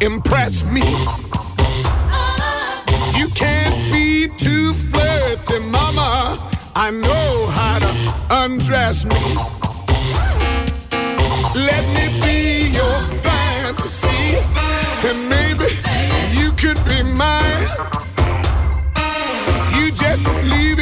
impress 0.00 0.64
me. 0.64 0.86
You 3.18 3.28
can't 3.28 3.92
be 3.92 4.28
too 4.36 4.72
flirty, 4.72 5.58
mama. 5.60 6.38
I 6.74 6.90
know 6.90 7.46
how 7.46 7.78
to 7.78 7.90
undress 8.44 9.04
me. 9.04 9.22
Let 11.54 11.84
me 11.96 12.20
be 12.20 12.68
your 12.68 13.00
fantasy, 13.24 14.36
and 15.08 15.28
maybe 15.28 15.68
you 16.38 16.52
could 16.52 16.82
be 16.84 17.02
mine. 17.02 17.66
You 19.76 19.90
just 19.92 20.24
leave 20.44 20.75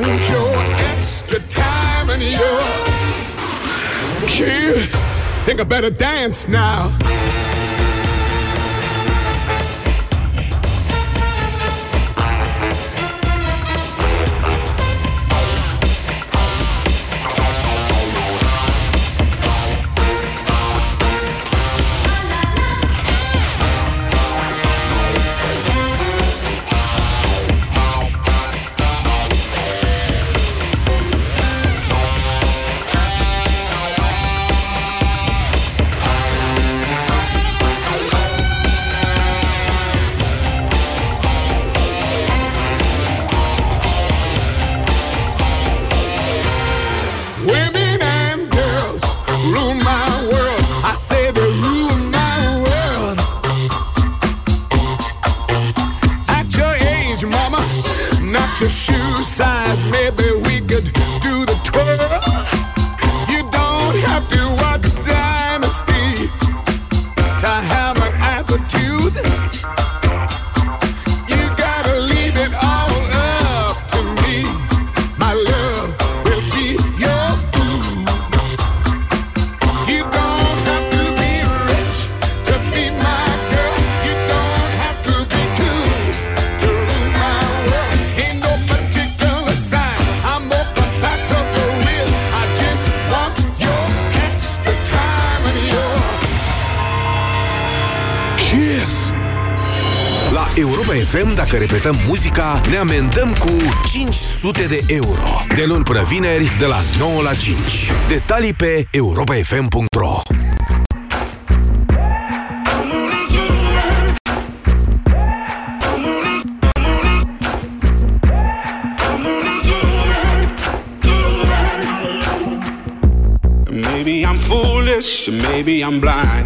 want 0.00 0.28
your 0.28 0.52
extra 0.96 1.40
time 1.48 2.10
and 2.10 2.22
your 2.22 2.60
kid. 4.28 4.88
Think 5.44 5.60
I 5.60 5.64
better 5.64 5.90
dance 5.90 6.48
now. 6.48 6.96
FM, 101.76 101.82
dacă 101.82 101.96
repetăm 101.96 102.08
muzica, 102.08 102.60
ne 102.70 102.76
amendăm 102.76 103.32
cu 103.32 103.50
500 103.90 104.62
de 104.62 104.80
euro. 104.86 105.44
De 105.54 105.64
luni 105.64 105.82
până 105.82 106.02
vineri, 106.02 106.52
de 106.58 106.66
la 106.66 106.80
9 106.98 107.22
la 107.22 107.34
5. 107.34 107.56
Detalii 108.08 108.52
pe 108.52 108.88
europafm.ro 108.90 110.20
Maybe 123.70 124.22
I'm 124.24 124.36
foolish, 124.36 125.28
or 125.28 125.32
maybe 125.32 125.82
I'm 125.82 125.98
blind. 126.00 126.45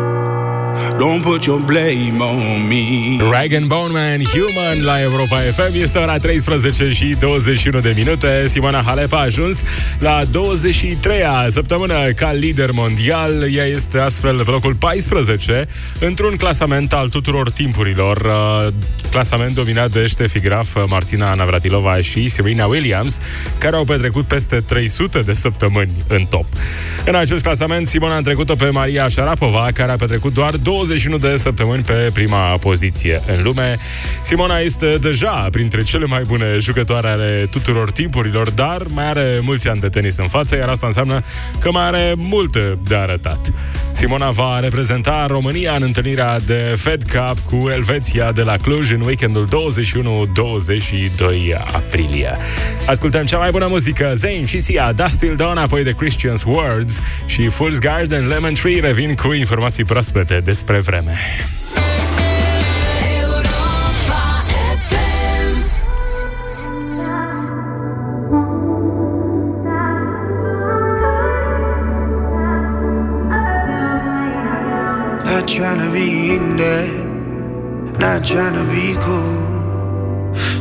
Don't 1.01 1.23
put 1.23 1.45
your 1.45 1.59
blame 1.59 2.21
on 2.21 2.67
me. 2.67 3.17
Rag 3.31 3.53
and 3.53 3.67
Bone 3.67 3.91
Man, 3.91 4.21
Human 4.21 4.83
la 4.83 5.01
Europa 5.01 5.37
FM 5.37 5.81
Este 5.81 5.97
ora 5.97 6.17
13 6.17 6.89
și 6.89 7.15
21 7.19 7.79
de 7.79 7.93
minute. 7.95 8.47
Simona 8.47 8.81
Halep 8.81 9.13
a 9.13 9.17
ajuns 9.19 9.61
la 9.99 10.21
23-a 10.23 11.47
săptămână 11.49 12.11
ca 12.15 12.31
lider 12.31 12.71
mondial. 12.71 13.53
Ea 13.53 13.65
este 13.65 13.99
astfel 13.99 14.43
pe 14.43 14.51
locul 14.51 14.73
14 14.73 15.67
Într-un 15.99 16.35
clasament 16.35 16.93
al 16.93 17.09
tuturor 17.09 17.51
timpurilor. 17.51 18.17
Uh, 18.17 18.73
Clasament 19.11 19.53
dominat 19.53 19.91
de 19.91 20.07
Ștefi 20.07 20.39
Graf, 20.39 20.77
Martina 20.87 21.33
Navratilova 21.33 22.01
și 22.01 22.27
Serena 22.27 22.65
Williams 22.65 23.17
Care 23.57 23.75
au 23.75 23.83
petrecut 23.83 24.25
peste 24.25 24.59
300 24.59 25.19
de 25.19 25.33
săptămâni 25.33 25.91
în 26.07 26.25
top. 26.25 26.45
În 27.05 27.15
acest 27.15 27.43
clasament 27.43 27.87
Simona 27.87 28.15
a 28.15 28.21
trecut-o 28.21 28.55
pe 28.55 28.69
Maria 28.69 29.07
Sharapova 29.07 29.67
Care 29.73 29.91
a 29.91 29.95
petrecut 29.95 30.33
doar 30.33 30.55
21 30.91 31.17
de 31.17 31.35
săptămâni 31.35 31.83
pe 31.83 32.09
prima 32.13 32.57
poziție 32.57 33.21
în 33.27 33.43
lume. 33.43 33.77
Simona 34.21 34.57
este 34.57 34.97
deja 35.01 35.47
printre 35.51 35.81
cele 35.83 36.05
mai 36.05 36.23
bune 36.23 36.57
jucătoare 36.59 37.07
ale 37.07 37.47
tuturor 37.51 37.91
timpurilor, 37.91 38.49
dar 38.49 38.85
mai 38.89 39.07
are 39.07 39.39
mulți 39.41 39.67
ani 39.67 39.79
de 39.79 39.87
tenis 39.87 40.17
în 40.17 40.27
față, 40.27 40.55
iar 40.55 40.67
asta 40.67 40.85
înseamnă 40.85 41.23
că 41.59 41.71
mai 41.71 41.83
are 41.83 42.13
multe 42.17 42.77
de 42.87 42.95
arătat. 42.95 43.51
Simona 43.91 44.29
va 44.29 44.59
reprezenta 44.59 45.25
România 45.25 45.75
în 45.75 45.81
întâlnirea 45.81 46.39
de 46.39 46.75
Fed 46.77 47.03
Cup 47.03 47.39
cu 47.39 47.69
Elveția 47.69 48.31
de 48.31 48.41
la 48.41 48.57
Cluj 48.57 48.91
în 48.91 49.01
weekendul 49.01 49.47
21-22 49.47 49.51
aprilie. 51.73 52.37
Ascultăm 52.85 53.25
cea 53.25 53.37
mai 53.37 53.51
bună 53.51 53.67
muzică, 53.69 54.11
Zayn 54.15 54.45
și 54.45 54.59
Sia, 54.59 54.91
Dusty 54.91 55.27
Dawn, 55.27 55.57
apoi 55.57 55.83
de 55.83 55.93
Christian's 55.93 56.45
Words 56.45 56.99
și 57.25 57.49
Fool's 57.49 57.79
Garden 57.79 58.27
Lemon 58.27 58.53
Tree 58.53 58.79
revin 58.79 59.15
cu 59.15 59.31
informații 59.31 59.83
proaspete 59.83 60.39
despre 60.43 60.70
vreme. 60.79 61.17
Not 75.25 75.47
trying 75.47 75.79
to 75.79 75.91
be 75.91 76.35
in 76.35 76.57
there, 76.57 77.05
not 77.99 78.23
trying 78.23 78.53
to 78.53 78.65
be 78.71 78.95
cool. 79.01 79.51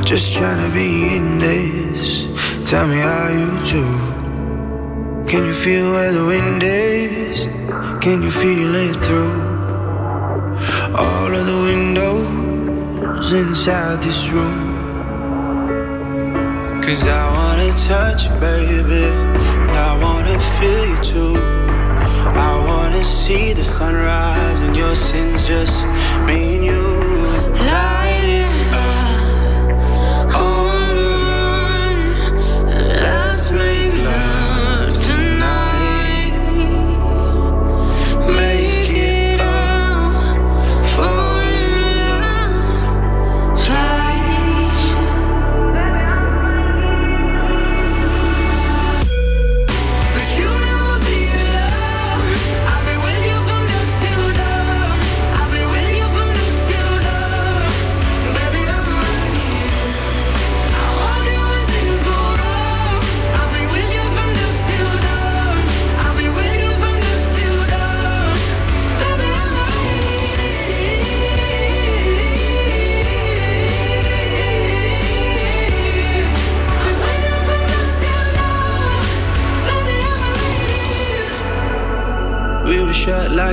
Just 0.05 0.35
trying 0.35 0.61
to 0.67 0.75
be 0.75 1.17
in 1.17 1.39
this. 1.39 2.27
Tell 2.69 2.89
me 2.89 2.97
how 2.97 3.29
you 3.29 3.51
do. 3.75 3.85
Can 5.31 5.45
you 5.47 5.55
feel 5.55 5.91
where 5.93 6.12
the 6.12 6.25
wind 6.27 6.62
is? 6.62 7.47
Can 8.01 8.23
you 8.23 8.31
feel 8.31 8.75
it 8.75 8.97
through 8.97 9.50
all 11.31 11.37
of 11.37 11.47
the 11.47 11.62
windows 11.71 13.32
inside 13.32 14.03
this 14.03 14.29
room? 14.31 14.59
Cause 16.82 17.06
I 17.06 17.25
wanna 17.37 17.71
touch 17.88 18.25
you, 18.27 18.35
baby, 18.41 19.05
and 19.65 19.77
I 19.88 19.93
wanna 20.05 20.38
feel 20.56 20.85
you 20.91 20.99
too. 21.12 21.37
I 22.49 22.53
wanna 22.67 23.05
see 23.05 23.53
the 23.53 23.62
sunrise 23.62 24.61
and 24.62 24.77
your 24.77 24.94
sins 24.94 25.47
just 25.47 25.87
me 26.27 26.56
and 26.56 26.65
you. 26.65 26.85
Light 27.71 28.10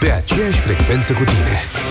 pe 0.00 0.10
aceeași 0.10 0.60
frecvență 0.60 1.12
cu 1.12 1.24
tine. 1.24 1.89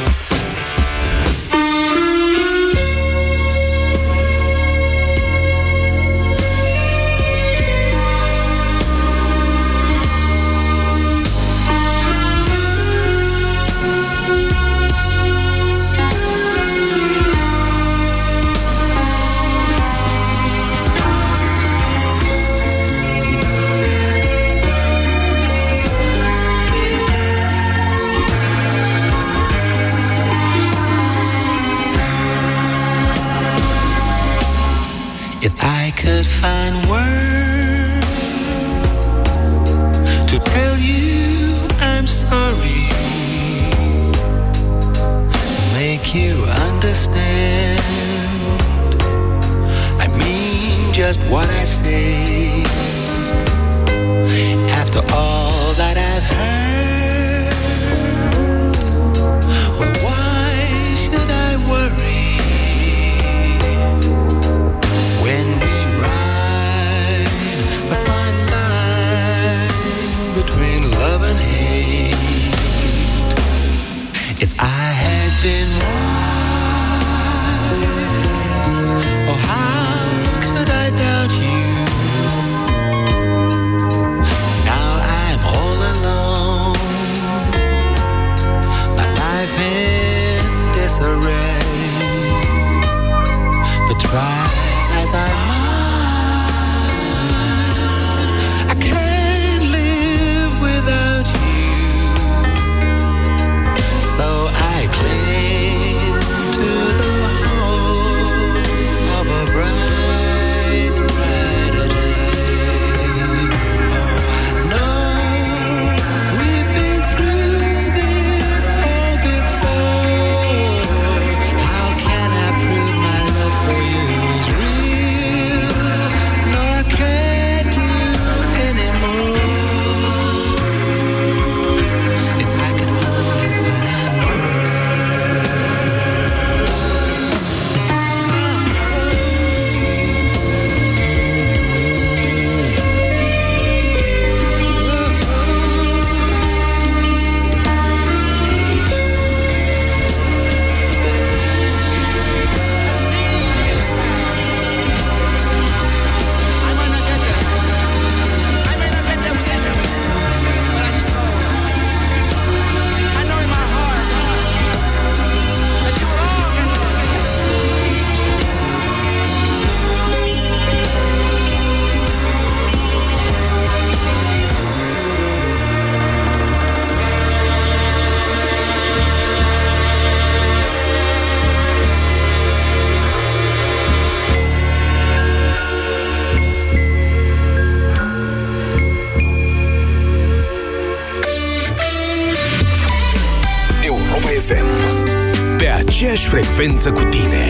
Frecvență 196.39 196.91
cu 196.91 197.03
tine. 197.03 197.45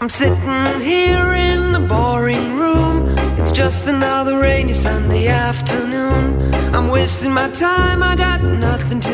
I'm 0.00 0.08
sitting 0.08 0.80
here 0.80 1.34
in 1.34 1.72
the 1.72 1.80
boring 1.80 2.46
room. 2.60 3.08
It's 3.38 3.50
just 3.50 3.88
another 3.88 4.38
rainy 4.38 4.74
Sunday 4.74 5.26
afternoon. 5.28 6.24
I'm 6.74 6.88
wasting 6.88 7.32
my 7.32 7.48
time, 7.48 8.00
I 8.02 8.14
got 8.26 8.40
nothing 8.42 9.00
to 9.00 9.13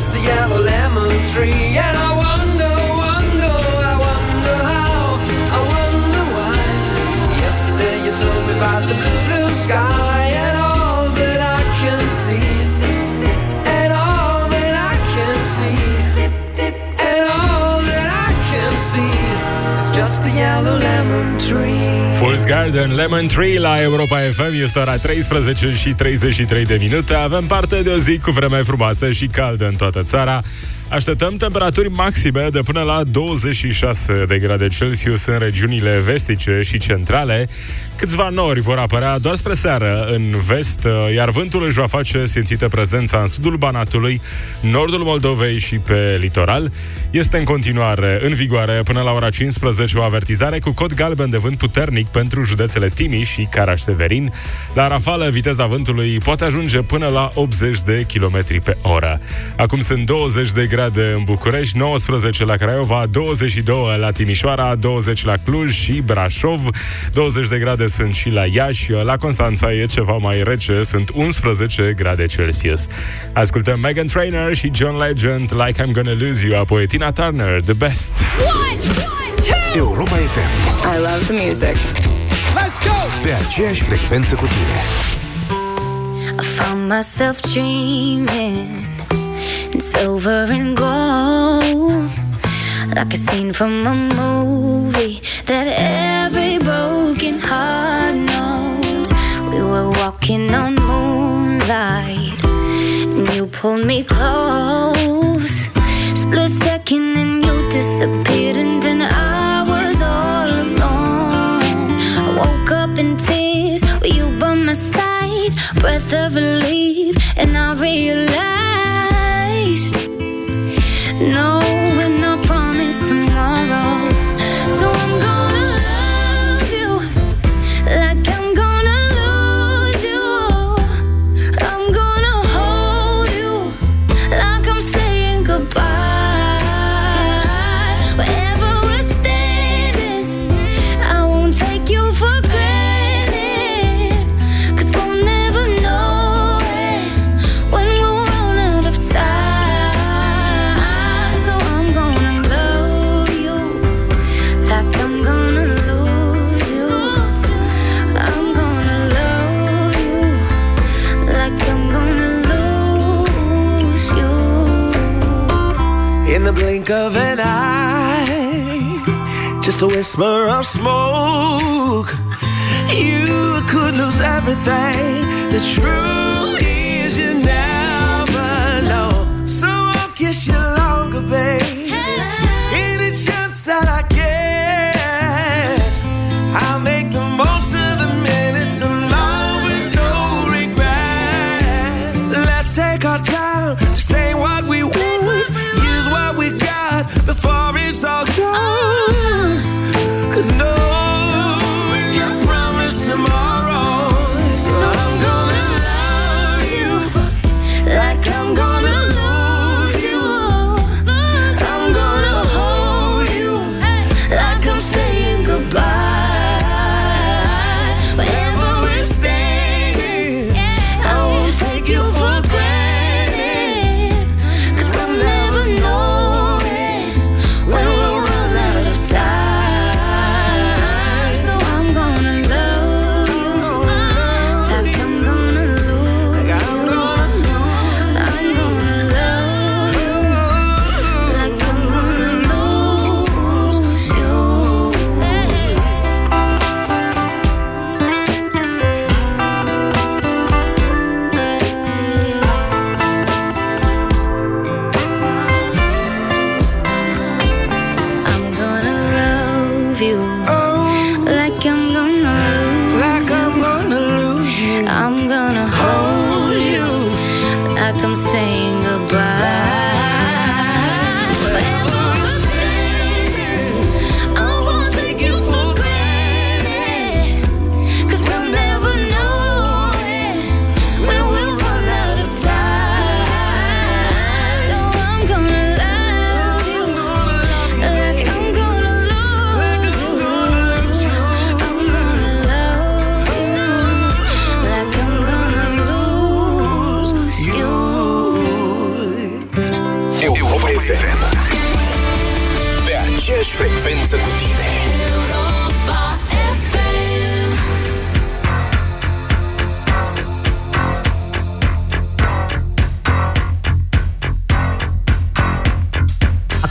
Just 0.00 0.16
a 0.16 0.20
yellow 0.20 0.62
lemon 0.62 1.10
tree. 1.26 1.76
And 1.76 1.96
I 2.08 2.10
wonder, 2.24 2.72
wonder, 3.04 3.52
I 3.92 3.96
wonder 4.06 4.56
how, 4.70 5.20
I 5.56 5.60
wonder 5.74 6.24
why. 6.36 6.56
Yesterday 7.44 7.96
you 8.06 8.12
told 8.12 8.46
me 8.46 8.54
about 8.56 8.88
the 8.88 9.09
Fool's 22.12 22.44
Garden, 22.46 22.94
Lemon 22.94 23.26
Tree 23.26 23.58
la 23.58 23.82
Europa 23.82 24.18
FM 24.18 24.62
Este 24.62 24.78
ora 24.78 24.96
13 24.96 25.72
și 25.72 25.92
33 25.92 26.64
de 26.64 26.76
minute. 26.80 27.14
Avem 27.14 27.46
parte 27.46 27.82
de 27.82 27.90
o 27.90 27.96
zi 27.96 28.18
cu 28.18 28.30
vreme 28.30 28.62
frumoasă 28.62 29.10
și 29.10 29.26
caldă 29.26 29.66
în 29.66 29.74
toată 29.74 30.02
țara. 30.02 30.42
Așteptăm 30.90 31.36
temperaturi 31.36 31.90
maxime 31.90 32.48
de 32.52 32.60
până 32.60 32.80
la 32.80 33.02
26 33.04 34.24
de 34.28 34.38
grade 34.38 34.68
Celsius 34.68 35.24
în 35.24 35.38
regiunile 35.38 35.98
vestice 35.98 36.60
și 36.62 36.78
centrale. 36.78 37.48
Câțiva 37.96 38.28
nori 38.28 38.60
vor 38.60 38.78
apărea 38.78 39.18
doar 39.18 39.34
spre 39.34 39.54
seară 39.54 40.08
în 40.12 40.34
vest, 40.46 40.86
iar 41.14 41.30
vântul 41.30 41.64
își 41.64 41.78
va 41.78 41.86
face 41.86 42.24
simțită 42.24 42.68
prezența 42.68 43.18
în 43.18 43.26
sudul 43.26 43.56
Banatului, 43.56 44.20
nordul 44.60 45.02
Moldovei 45.02 45.58
și 45.58 45.78
pe 45.78 46.16
litoral. 46.20 46.72
Este 47.10 47.38
în 47.38 47.44
continuare 47.44 48.18
în 48.22 48.32
vigoare. 48.32 48.80
Până 48.84 49.00
la 49.00 49.12
ora 49.12 49.30
15 49.30 49.98
o 49.98 50.02
avertizare 50.02 50.58
cu 50.58 50.72
cod 50.72 50.94
galben 50.94 51.29
de 51.30 51.36
vânt 51.36 51.58
puternic 51.58 52.06
pentru 52.06 52.44
județele 52.44 52.88
Timiș 52.88 53.28
și 53.28 53.48
Caraș-Severin. 53.50 54.32
La 54.74 54.86
rafală, 54.86 55.28
viteza 55.30 55.66
vântului 55.66 56.18
poate 56.18 56.44
ajunge 56.44 56.82
până 56.82 57.06
la 57.06 57.32
80 57.34 57.80
de 57.80 58.06
km 58.12 58.62
pe 58.62 58.76
oră. 58.82 59.20
Acum 59.56 59.80
sunt 59.80 60.06
20 60.06 60.52
de 60.52 60.66
grade 60.66 61.12
în 61.16 61.24
București, 61.24 61.78
19 61.78 62.44
la 62.44 62.54
Craiova, 62.54 63.06
22 63.10 63.98
la 63.98 64.10
Timișoara, 64.10 64.74
20 64.74 65.24
la 65.24 65.36
Cluj 65.44 65.74
și 65.74 65.92
Brașov, 65.92 66.68
20 67.12 67.48
de 67.48 67.58
grade 67.58 67.86
sunt 67.86 68.14
și 68.14 68.28
la 68.28 68.44
Iași, 68.46 68.92
la 68.92 69.16
Constanța 69.16 69.72
e 69.72 69.84
ceva 69.84 70.16
mai 70.16 70.42
rece, 70.42 70.82
sunt 70.82 71.10
11 71.14 71.92
grade 71.96 72.26
Celsius. 72.26 72.86
Ascultăm 73.32 73.80
Megan 73.80 74.06
Trainor 74.06 74.54
și 74.54 74.70
John 74.74 74.96
Legend, 74.96 75.52
Like 75.54 75.82
I'm 75.82 75.92
Gonna 75.92 76.16
Lose 76.18 76.46
You, 76.46 76.60
apoi 76.60 76.86
Tina 76.86 77.12
Turner, 77.12 77.60
The 77.62 77.72
Best. 77.72 78.24
Europa 79.74 80.16
FM. 80.34 80.50
I 80.84 80.98
love 80.98 81.26
the 81.26 81.32
music. 81.32 81.76
Let's 82.54 82.78
go! 82.80 82.96
Pe 83.22 83.32
aceeași 83.32 83.82
frecvență 83.82 84.34
cu 84.34 84.46
tine. 84.46 84.80
I 86.40 86.44
found 86.56 86.88
myself 86.92 87.40
dreaming 87.40 88.86
in 89.72 89.80
silver 89.80 90.46
and 90.50 90.76
gold, 90.76 92.10
like 92.94 93.12
a 93.12 93.20
scene 93.26 93.52
from 93.52 93.86
a 93.86 93.94
movie 94.20 95.20
that 95.44 95.66
every 96.24 96.58
broken 96.58 97.36
heart 97.48 98.14
knows. 98.30 99.08
We 99.50 99.60
were 99.72 99.90
walking 100.00 100.54
on 100.54 100.74
moonlight, 100.88 102.38
and 103.16 103.28
you 103.34 103.46
pulled 103.46 103.84
me 103.84 104.04
close. 104.04 105.19
Split 106.30 106.50
second, 106.50 107.16
and 107.16 107.44
you 107.44 107.70
disappeared, 107.70 108.56
and 108.56 108.80
then 108.80 109.02
I 109.02 109.64
was 109.66 110.00
all 110.00 110.48
alone. 110.48 111.90
I 112.24 112.28
woke 112.38 112.70
up 112.70 112.96
in 113.00 113.16
tears 113.16 113.82
with 114.00 114.14
you 114.14 114.30
by 114.38 114.54
my 114.54 114.74
side, 114.74 115.56
breath 115.80 116.12
of 116.12 116.36
relief, 116.36 117.16
and 117.36 117.58
I 117.58 117.74
realized 117.74 118.36
no 121.20 121.58
one 121.98 122.20
not 122.20 122.46
promised 122.46 123.06
tomorrow. 123.06 124.09
Whisper 170.10 170.48
of 170.48 170.66
smoke. 170.66 172.10
You 172.92 173.62
could 173.68 173.94
lose 173.94 174.20
everything. 174.20 175.22
The 175.52 175.60
truth 175.74 176.39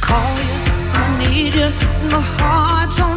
call 0.10 0.36
you, 0.48 0.58
I 1.02 1.06
need 1.22 1.54
you, 1.62 1.70
my 2.12 2.22
heart's 2.38 3.00
on 3.00 3.09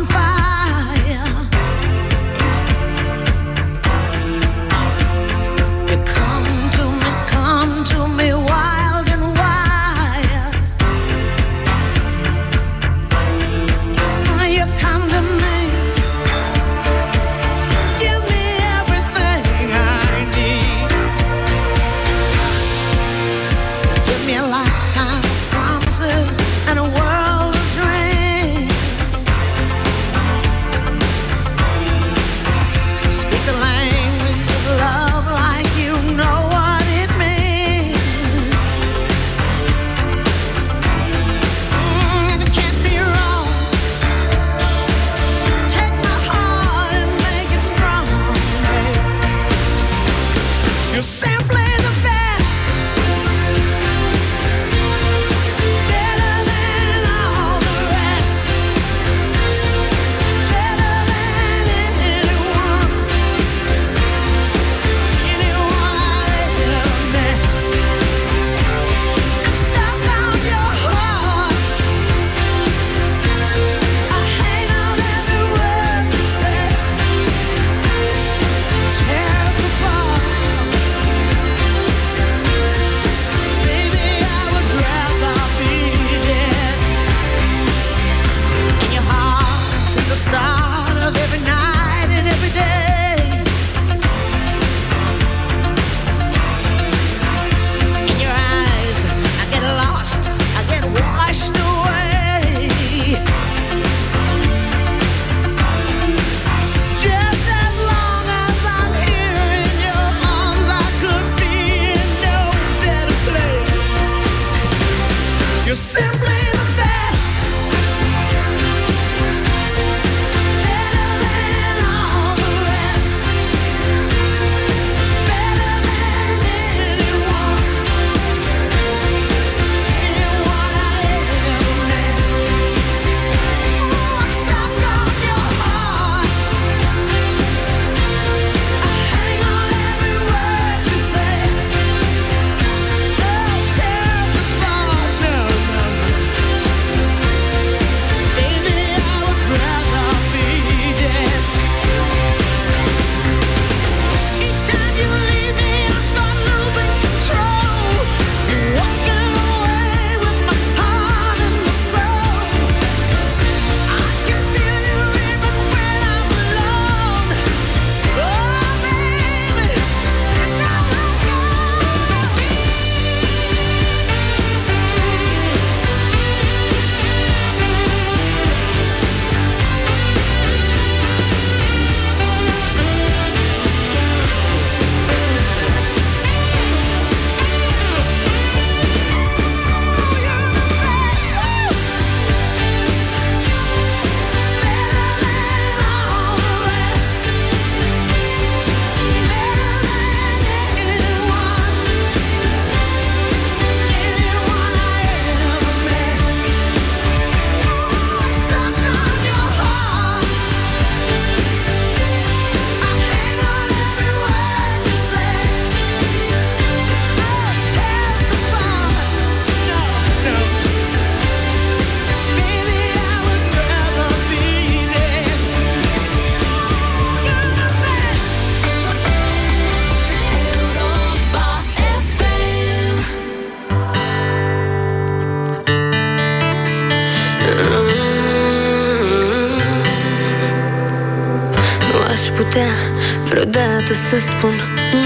să 244.13 244.19
spun 244.19 244.55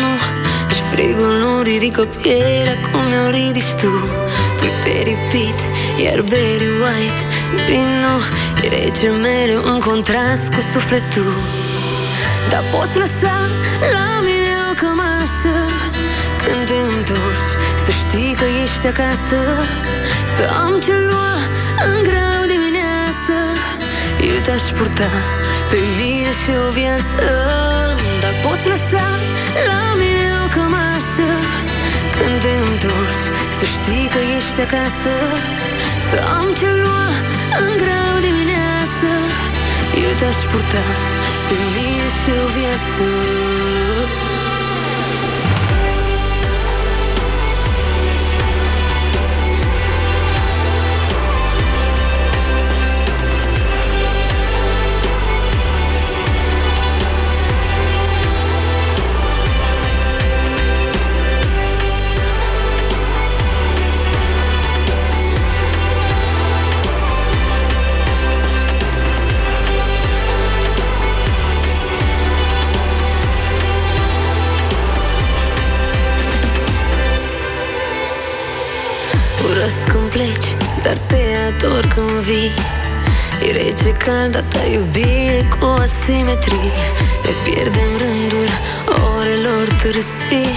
nu. 0.01 0.13
Aș 0.71 0.79
Frigul 0.91 1.33
nu 1.43 1.63
ridică 1.63 2.03
pielea 2.23 2.77
cum 2.93 3.05
ne-o 3.13 3.29
ridici 3.31 3.75
tu. 3.81 3.93
Tu 4.59 4.67
pe 4.83 4.95
repeat, 5.09 5.59
iar 6.05 6.21
Barry 6.31 6.71
White 6.83 7.21
Vino, 7.67 8.17
e 8.63 8.67
rece 8.77 9.09
mereu 9.09 9.63
în 9.73 9.79
contrast 9.81 10.45
cu 10.55 10.61
sufletul. 10.73 11.33
Dar 12.51 12.63
poți 12.73 12.99
lăsa 13.03 13.37
la 13.95 14.07
mine 14.27 14.53
o 14.71 14.73
cămașă. 14.81 15.57
Când 16.43 16.63
te 16.69 16.79
întorci, 16.95 17.53
să 17.85 17.91
știi 18.03 18.35
că 18.41 18.47
ești 18.63 18.87
acasă. 18.93 19.41
Să 20.35 20.43
am 20.65 20.73
ce 20.85 20.95
lua 21.09 21.35
în 21.89 21.97
grau 22.09 22.41
dimineață. 22.53 23.35
Eu 24.31 24.39
te-aș 24.45 24.67
purta 24.77 25.11
pe 25.71 25.81
mine 25.99 26.33
și 26.41 26.51
o 26.67 26.71
viață 26.79 27.27
Dar 28.23 28.35
poți 28.45 28.69
lăsa 28.73 29.07
la 29.71 29.83
mine 30.01 30.27
o 30.45 30.47
cămașă. 30.55 31.31
Când 32.17 32.37
te 32.45 32.53
întorci, 32.69 33.27
să 33.59 33.65
știi 33.75 34.09
că 34.15 34.21
ești 34.37 34.61
acasă. 34.67 35.15
Să 36.09 36.17
am 36.39 36.49
ce 36.59 36.71
lua 36.83 37.07
în 37.65 37.73
grau 37.83 38.15
dimineață. 38.27 39.11
Eu 40.05 40.13
te-aș 40.21 40.41
purta 40.51 40.85
pe 41.49 41.57
mine 41.75 42.09
și 42.19 42.31
o 42.45 42.47
viață 42.57 43.07
te 81.59 81.67
ador 81.67 81.85
când 81.95 82.11
vii. 82.11 82.53
E 83.47 83.53
rece 83.53 83.93
cald, 83.93 84.45
ta 84.49 84.63
iubire 84.73 85.49
cu 85.59 85.67
asimetrie 85.81 86.73
Ne 87.25 87.31
pierdem 87.45 87.91
rândul 88.03 88.49
orelor 89.17 89.67
târzii 89.83 90.55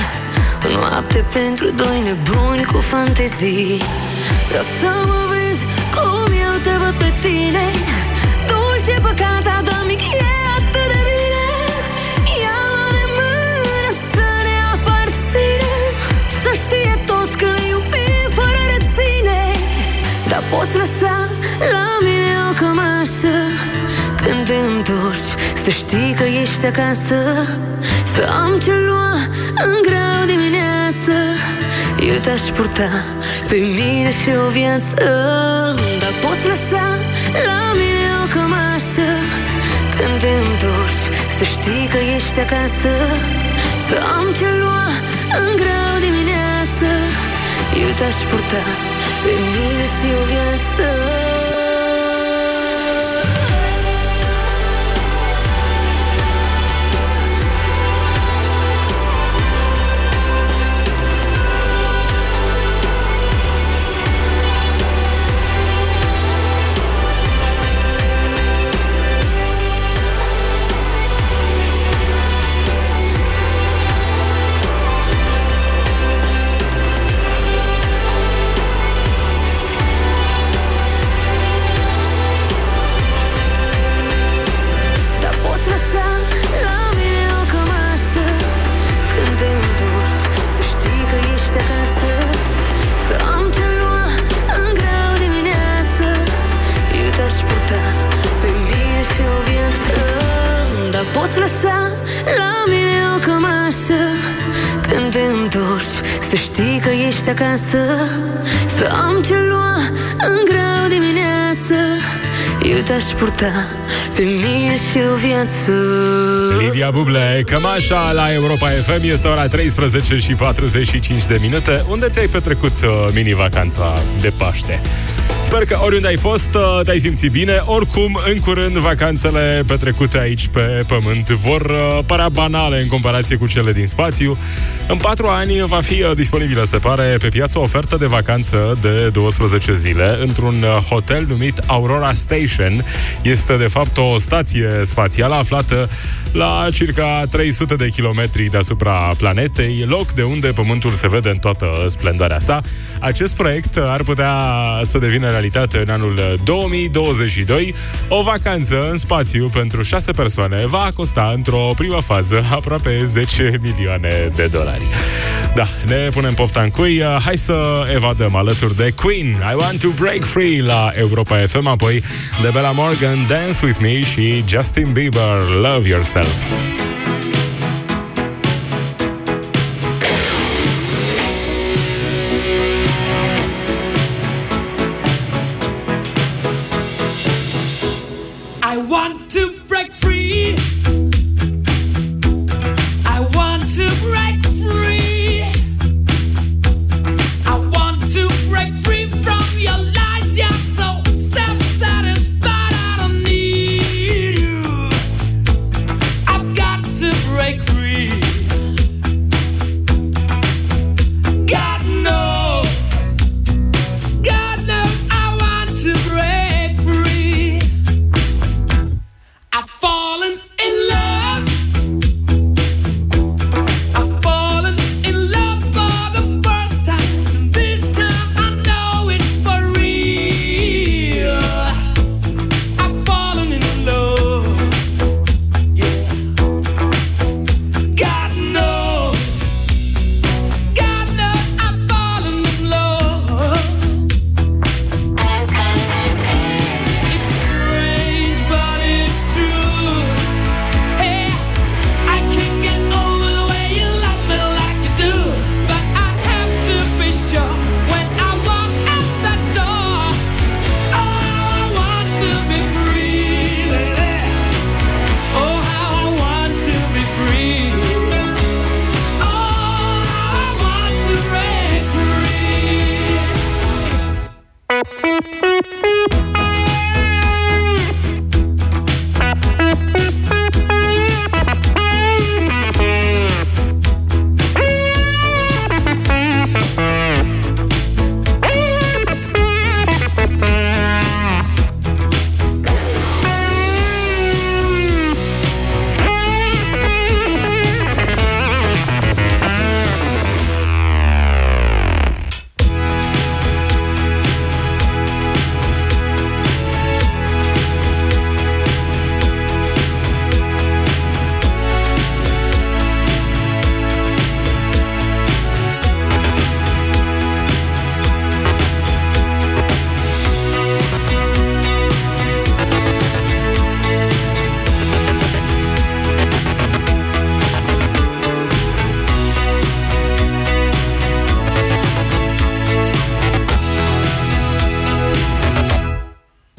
O 0.66 0.72
noapte 0.72 1.26
pentru 1.34 1.70
doi 1.72 2.02
nebuni 2.04 2.64
cu 2.64 2.78
fantezii. 2.78 3.82
Vreau 4.48 4.64
să 4.80 4.92
mă 5.08 5.22
vezi 5.32 5.64
cum 5.96 6.34
eu 6.48 6.56
te 6.64 6.72
văd 6.82 6.94
pe 6.94 7.14
tine. 7.22 7.66
Dulce 8.48 9.02
păcata, 9.02 9.62
dar 9.64 9.84
mic 9.88 10.00
e 10.00 10.39
poți 20.50 20.78
lăsa 20.78 21.16
la 21.74 21.88
mine 22.06 22.34
o 22.50 22.52
cămașă. 22.60 23.36
Când 24.24 24.46
te 24.46 24.58
întorci 24.74 25.32
Să 25.64 25.70
știi 25.70 26.14
că 26.18 26.24
ești 26.42 26.66
acasă. 26.66 27.20
Să 28.14 28.22
am 28.44 28.60
ce 28.66 28.74
lua 28.88 29.12
în 29.70 29.78
grau 29.88 30.20
dimineață. 30.26 31.16
Eu 32.10 32.18
te-aș 32.26 32.42
purta 32.56 32.92
pe 33.48 33.56
mine 33.56 34.12
și 34.22 34.30
o 34.46 34.50
viață. 34.50 35.06
Dar 36.02 36.14
poți 36.24 36.48
lăsa 36.48 36.86
la 37.48 37.60
mine 37.80 38.08
o 38.24 38.26
cămașă. 38.34 39.10
Când 39.98 40.20
te 40.24 40.32
întorci 40.46 41.06
Să 41.38 41.44
știi 41.54 41.86
că 41.94 42.00
ești 42.16 42.40
acasă. 42.46 42.94
Să 43.88 43.96
am 44.18 44.26
ce 44.38 44.50
lua 44.62 44.86
în 45.44 45.52
grau 45.62 45.94
dimineață. 46.06 46.90
Eu 47.84 47.90
te-aș 47.98 48.20
purta 48.30 48.64
pe 49.24 49.34
mine 49.54 49.86
și 49.96 50.08
o 50.20 50.24
viață 50.30 51.29
te-aș 112.90 113.04
purta 113.04 113.52
pe 114.16 114.22
mine 114.22 114.76
și 114.76 114.98
o 115.14 115.16
viață 115.16 115.72
Lidia 116.60 116.90
Buble, 116.92 117.44
cămașa 117.46 118.12
la 118.12 118.34
Europa 118.34 118.68
FM 118.68 119.02
Este 119.02 119.28
ora 119.28 119.48
13 119.48 120.16
și 120.16 120.34
45 120.34 121.26
de 121.26 121.38
minute 121.42 121.86
Unde 121.90 122.10
ți-ai 122.10 122.28
petrecut 122.28 122.82
uh, 122.82 123.08
mini-vacanța 123.14 124.02
de 124.22 124.30
Paște? 124.38 124.82
Sper 125.50 125.66
că 125.66 125.80
oriunde 125.84 126.08
ai 126.08 126.18
fost, 126.18 126.54
uh, 126.54 126.80
te-ai 126.84 127.00
simțit 127.00 127.32
bine. 127.32 127.62
Oricum, 127.66 128.20
în 128.34 128.40
curând, 128.40 128.78
vacanțele 128.78 129.64
petrecute 129.68 130.20
aici 130.20 130.48
pe 130.48 130.84
pământ 130.88 131.30
Vor 131.30 131.62
uh, 131.62 132.00
părea 132.06 132.30
banale 132.30 132.82
în 132.82 132.88
comparație 132.88 133.36
cu 133.36 133.48
cele 133.48 133.72
din 133.72 133.88
spațiu. 133.88 134.38
În 134.88 134.98
patru 134.98 135.28
ani 135.28 135.62
va 135.66 135.82
fi 135.82 136.02
uh, 136.02 136.12
disponibilă, 136.16 136.64
se 136.64 136.78
pare, 136.78 137.18
pe 137.20 137.28
piață 137.28 137.60
o 137.60 137.62
ofertă 137.62 137.96
de 137.96 138.06
vacanță 138.06 138.78
de 138.82 139.10
12 139.10 139.74
zile 139.74 140.18
Într-un 140.22 140.64
uh, 140.64 140.70
hotel 140.90 141.26
numit 141.28 141.62
Aurora 141.66 142.14
Station. 142.14 142.86
Este, 143.22 143.58
de 143.58 143.68
fapt, 143.68 143.98
o 143.98 144.18
stație 144.18 144.82
spațială 144.84 145.36
aflată 145.36 145.90
la 146.32 146.68
circa 146.72 147.24
300 147.32 147.76
de 147.76 147.90
kilometri 147.90 148.46
deasupra 148.46 149.12
planetei, 149.18 149.86
loc 149.88 150.12
de 150.12 150.24
unde 150.24 150.52
Pământul 150.52 150.92
se 150.92 151.08
vede 151.08 151.30
în 151.30 151.38
toată 151.38 151.86
splendoarea 151.88 152.40
sa. 152.40 152.62
Acest 153.00 153.36
proiect 153.36 153.78
ar 153.78 154.04
putea 154.04 154.34
să 154.84 154.98
devină 154.98 155.30
realitate 155.40 155.78
în 155.78 155.90
anul 155.90 156.40
2022. 156.44 157.74
O 158.08 158.24
vacanță 158.24 158.90
în 158.92 158.98
spațiu 158.98 159.50
pentru 159.50 159.82
șase 159.82 160.12
persoane 160.12 160.66
va 160.66 160.92
costa 160.96 161.34
într-o 161.36 161.72
primă 161.76 162.02
fază 162.02 162.44
aproape 162.52 163.02
10 163.06 163.60
milioane 163.62 164.32
de 164.36 164.48
dolari. 164.48 164.88
Da, 165.56 165.64
ne 165.86 166.10
punem 166.10 166.34
pofta 166.34 166.62
în 166.62 166.70
cui. 166.70 167.04
Hai 167.26 167.38
să 167.38 167.88
evadăm 167.94 168.36
alături 168.36 168.76
de 168.76 168.94
Queen. 168.96 169.28
I 169.28 169.56
want 169.56 169.80
to 169.80 169.88
break 170.00 170.24
free 170.24 170.62
la 170.62 170.92
Europa 170.94 171.36
FM, 171.36 171.68
apoi 171.68 172.04
de 172.42 172.50
Bella 172.54 172.72
Morgan, 172.72 173.18
Dance 173.28 173.66
with 173.66 173.80
me 173.82 174.02
și 174.02 174.44
Justin 174.48 174.92
Bieber, 174.92 175.42
Love 175.62 175.88
Yourself. 175.88 176.89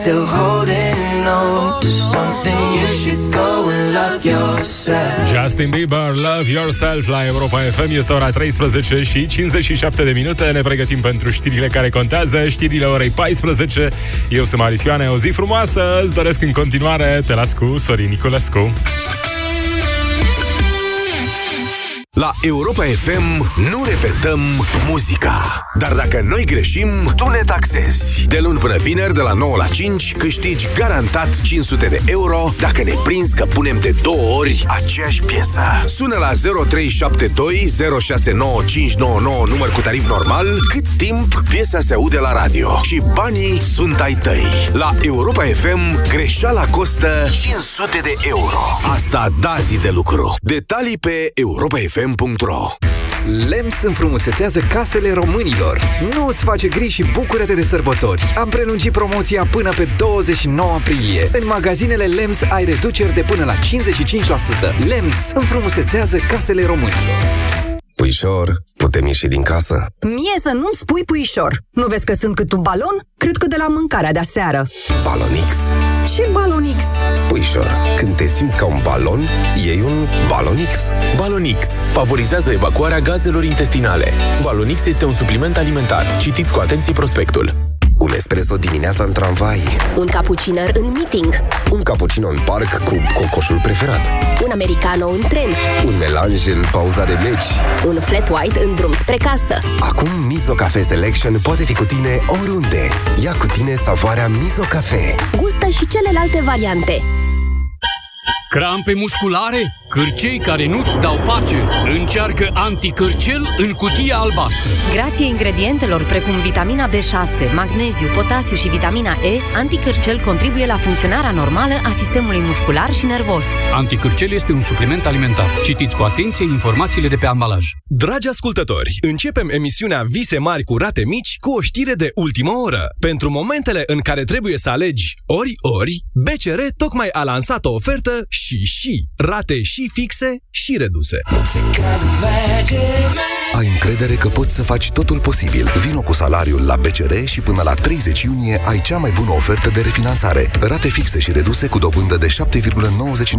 still 0.00 0.24
holding 0.24 1.26
on 1.26 1.80
to 1.80 1.90
something, 2.12 2.62
you 2.78 2.86
should 3.00 3.22
go 3.30 3.68
and 3.68 3.92
love 3.92 4.24
yourself. 4.24 5.32
Justin 5.32 5.70
Bieber, 5.70 6.14
Love 6.14 6.50
Yourself 6.50 7.06
la 7.06 7.26
Europa 7.26 7.58
FM 7.58 7.90
Este 7.90 8.12
ora 8.12 8.30
13 8.30 9.02
și 9.02 9.26
57 9.26 10.04
de 10.04 10.10
minute. 10.10 10.44
Ne 10.44 10.60
pregătim 10.60 11.00
pentru 11.00 11.30
știrile 11.30 11.66
care 11.66 11.88
contează 11.88 12.48
Știrile 12.48 12.84
orei 12.84 13.10
14 13.10 13.88
Eu 14.28 14.44
sunt 14.44 14.60
Marius 14.60 14.82
Ioane, 14.82 15.08
o 15.08 15.16
zi 15.16 15.28
frumoasă 15.28 16.00
Îți 16.04 16.14
doresc 16.14 16.42
în 16.42 16.52
continuare. 16.52 17.22
Te 17.26 17.34
las 17.34 17.52
cu 17.52 17.74
Sorin 17.76 18.08
Niculescu 18.08 18.72
La 22.16 22.30
Europa 22.42 22.82
FM 22.82 23.50
nu 23.70 23.84
repetăm 23.84 24.40
muzica. 24.88 25.66
Dar 25.74 25.92
dacă 25.92 26.20
noi 26.28 26.44
greșim, 26.44 27.12
tu 27.16 27.28
ne 27.28 27.40
taxezi. 27.46 28.24
De 28.28 28.38
luni 28.38 28.58
până 28.58 28.76
vineri, 28.76 29.14
de 29.14 29.20
la 29.20 29.32
9 29.32 29.56
la 29.56 29.66
5, 29.66 30.14
câștigi 30.16 30.68
garantat 30.76 31.40
500 31.40 31.86
de 31.86 32.00
euro 32.06 32.52
dacă 32.58 32.82
ne 32.82 32.92
prinzi 33.04 33.34
că 33.34 33.44
punem 33.44 33.80
de 33.80 33.94
două 34.02 34.38
ori 34.38 34.64
aceeași 34.68 35.22
piesă. 35.22 35.60
Sună 35.86 36.16
la 36.16 36.30
0372 36.66 37.68
069599 38.00 39.44
număr 39.46 39.68
cu 39.72 39.80
tarif 39.80 40.06
normal, 40.06 40.46
cât 40.68 40.84
timp 40.96 41.42
piesa 41.50 41.80
se 41.80 41.94
aude 41.94 42.18
la 42.18 42.32
radio. 42.32 42.78
Și 42.82 43.02
banii 43.14 43.62
sunt 43.62 44.00
ai 44.00 44.14
tăi. 44.14 44.46
La 44.72 44.90
Europa 45.02 45.44
FM, 45.44 46.08
greșeala 46.08 46.64
costă 46.64 47.08
500 47.42 47.98
de 48.02 48.14
euro. 48.28 48.58
Asta 48.92 49.28
da 49.40 49.56
zi 49.60 49.78
de 49.80 49.90
lucru. 49.90 50.34
Detalii 50.40 50.98
pe 50.98 51.30
europafm.ro 52.00 52.66
LEMS 53.48 53.82
înfrumusețează 53.82 54.60
casele 54.60 55.12
românilor. 55.12 55.80
Nu 56.14 56.26
îți 56.26 56.44
face 56.44 56.68
griji 56.68 56.94
și 56.94 57.10
bucură-te 57.12 57.54
de 57.54 57.62
sărbători. 57.62 58.22
Am 58.36 58.48
prelungit 58.48 58.92
promoția 58.92 59.46
până 59.50 59.70
pe 59.76 59.88
29 59.96 60.72
aprilie. 60.72 61.28
În 61.32 61.46
magazinele 61.46 62.04
LEMS 62.04 62.42
ai 62.50 62.64
reduceri 62.64 63.14
de 63.14 63.22
până 63.22 63.44
la 63.44 63.54
55%. 63.54 63.58
LEMS 64.88 65.30
înfrumusețează 65.34 66.18
casele 66.28 66.64
românilor. 66.64 67.69
Puișor, 68.00 68.56
putem 68.76 69.06
ieși 69.06 69.26
din 69.26 69.42
casă? 69.42 69.86
Mie 70.00 70.38
să 70.42 70.50
nu-mi 70.52 70.70
spui 70.72 71.04
puișor. 71.04 71.58
Nu 71.70 71.86
vezi 71.86 72.04
că 72.04 72.14
sunt 72.14 72.34
cât 72.34 72.52
un 72.52 72.60
balon? 72.62 72.96
Cred 73.16 73.36
că 73.36 73.46
de 73.46 73.54
la 73.58 73.66
mâncarea 73.68 74.12
de 74.12 74.18
aseară. 74.18 74.66
Balonix? 75.04 75.54
Ce 76.14 76.28
balonix? 76.32 76.84
Puișor, 77.28 77.70
când 77.96 78.16
te 78.16 78.26
simți 78.26 78.56
ca 78.56 78.66
un 78.66 78.80
balon, 78.82 79.28
iei 79.64 79.80
un 79.80 80.06
Balonix. 80.26 80.74
Balonix 81.16 81.66
favorizează 81.88 82.50
evacuarea 82.50 83.00
gazelor 83.00 83.44
intestinale. 83.44 84.12
Balonix 84.42 84.86
este 84.86 85.04
un 85.04 85.14
supliment 85.14 85.56
alimentar. 85.56 86.16
Citiți 86.18 86.52
cu 86.52 86.58
atenție 86.60 86.92
prospectul. 86.92 87.52
Un 87.98 88.12
espresso 88.14 88.56
dimineața 88.56 89.04
în 89.04 89.12
tramvai. 89.12 89.60
Un 89.96 90.06
cappucciner 90.06 90.70
în 90.74 90.92
meeting. 90.92 91.34
Un 91.70 91.82
cappuccino 91.82 92.28
în 92.28 92.38
parc 92.44 92.84
cu 92.84 92.96
cocoșul 93.14 93.60
preferat. 93.62 94.00
Un 94.50 94.60
americano 94.60 95.08
în 95.08 95.20
tren. 95.28 95.48
Un 95.86 95.96
melanj 95.98 96.46
în 96.46 96.62
pauza 96.72 97.04
de 97.04 97.12
meci. 97.12 97.44
Un 97.86 98.00
flat 98.00 98.28
white 98.28 98.64
în 98.64 98.74
drum 98.74 98.92
spre 98.92 99.16
casă. 99.16 99.60
Acum 99.80 100.08
Miso 100.26 100.54
Cafe 100.54 100.82
Selection 100.82 101.38
poate 101.42 101.64
fi 101.64 101.74
cu 101.74 101.84
tine 101.84 102.20
oriunde. 102.26 102.88
Ia 103.22 103.32
cu 103.32 103.46
tine 103.46 103.74
savoarea 103.74 104.28
Miso 104.28 104.62
Cafe. 104.68 105.14
Gustă 105.36 105.66
și 105.68 105.86
celelalte 105.86 106.40
variante. 106.44 107.19
Crampe 108.56 108.94
musculare? 108.94 109.74
Cârcei 109.88 110.38
care 110.38 110.66
nu-ți 110.66 110.98
dau 110.98 111.16
pace? 111.16 111.56
Încearcă 111.98 112.50
anticârcel 112.54 113.46
în 113.58 113.72
cutia 113.72 114.16
albastră. 114.16 114.70
Grație 114.92 115.26
ingredientelor 115.26 116.04
precum 116.04 116.40
vitamina 116.40 116.88
B6, 116.88 117.54
magneziu, 117.54 118.06
potasiu 118.14 118.56
și 118.56 118.68
vitamina 118.68 119.10
E, 119.10 119.56
anticârcel 119.56 120.20
contribuie 120.20 120.66
la 120.66 120.76
funcționarea 120.76 121.30
normală 121.30 121.74
a 121.84 121.90
sistemului 121.90 122.38
muscular 122.38 122.92
și 122.92 123.06
nervos. 123.06 123.44
Anticârcel 123.72 124.32
este 124.32 124.52
un 124.52 124.60
supliment 124.60 125.06
alimentar. 125.06 125.46
Citiți 125.64 125.96
cu 125.96 126.02
atenție 126.02 126.44
informațiile 126.44 127.08
de 127.08 127.16
pe 127.16 127.26
ambalaj. 127.26 127.64
Dragi 127.86 128.28
ascultători, 128.28 128.98
începem 129.00 129.48
emisiunea 129.48 130.02
Vise 130.06 130.38
mari 130.38 130.64
cu 130.64 130.76
rate 130.76 131.02
mici 131.06 131.36
cu 131.40 131.50
o 131.50 131.60
știre 131.60 131.94
de 131.94 132.10
ultimă 132.14 132.50
oră. 132.50 132.86
Pentru 132.98 133.30
momentele 133.30 133.82
în 133.86 134.00
care 134.00 134.24
trebuie 134.24 134.58
să 134.58 134.70
alegi 134.70 135.14
ori-ori, 135.26 136.02
BCR 136.12 136.60
tocmai 136.76 137.08
a 137.12 137.22
lansat 137.22 137.64
o 137.64 137.70
ofertă 137.74 138.26
și 138.40 138.64
și 138.64 139.04
rate 139.16 139.62
și 139.62 139.90
fixe 139.92 140.36
și 140.50 140.76
reduse. 140.76 141.18
Ai 143.52 143.66
încredere 143.66 144.14
că 144.14 144.28
poți 144.28 144.54
să 144.54 144.62
faci 144.62 144.90
totul 144.90 145.18
posibil. 145.18 145.72
Vino 145.84 146.00
cu 146.00 146.12
salariul 146.12 146.62
la 146.66 146.76
BCR 146.76 147.24
și 147.24 147.40
până 147.40 147.62
la 147.62 147.74
30 147.74 148.22
iunie 148.22 148.60
ai 148.64 148.80
cea 148.80 148.96
mai 148.96 149.10
bună 149.10 149.30
ofertă 149.30 149.70
de 149.74 149.80
refinanțare. 149.80 150.50
Rate 150.60 150.88
fixe 150.88 151.18
și 151.18 151.32
reduse 151.32 151.66
cu 151.66 151.78
dobândă 151.78 152.16
de 152.16 152.26
7,99 152.26 153.22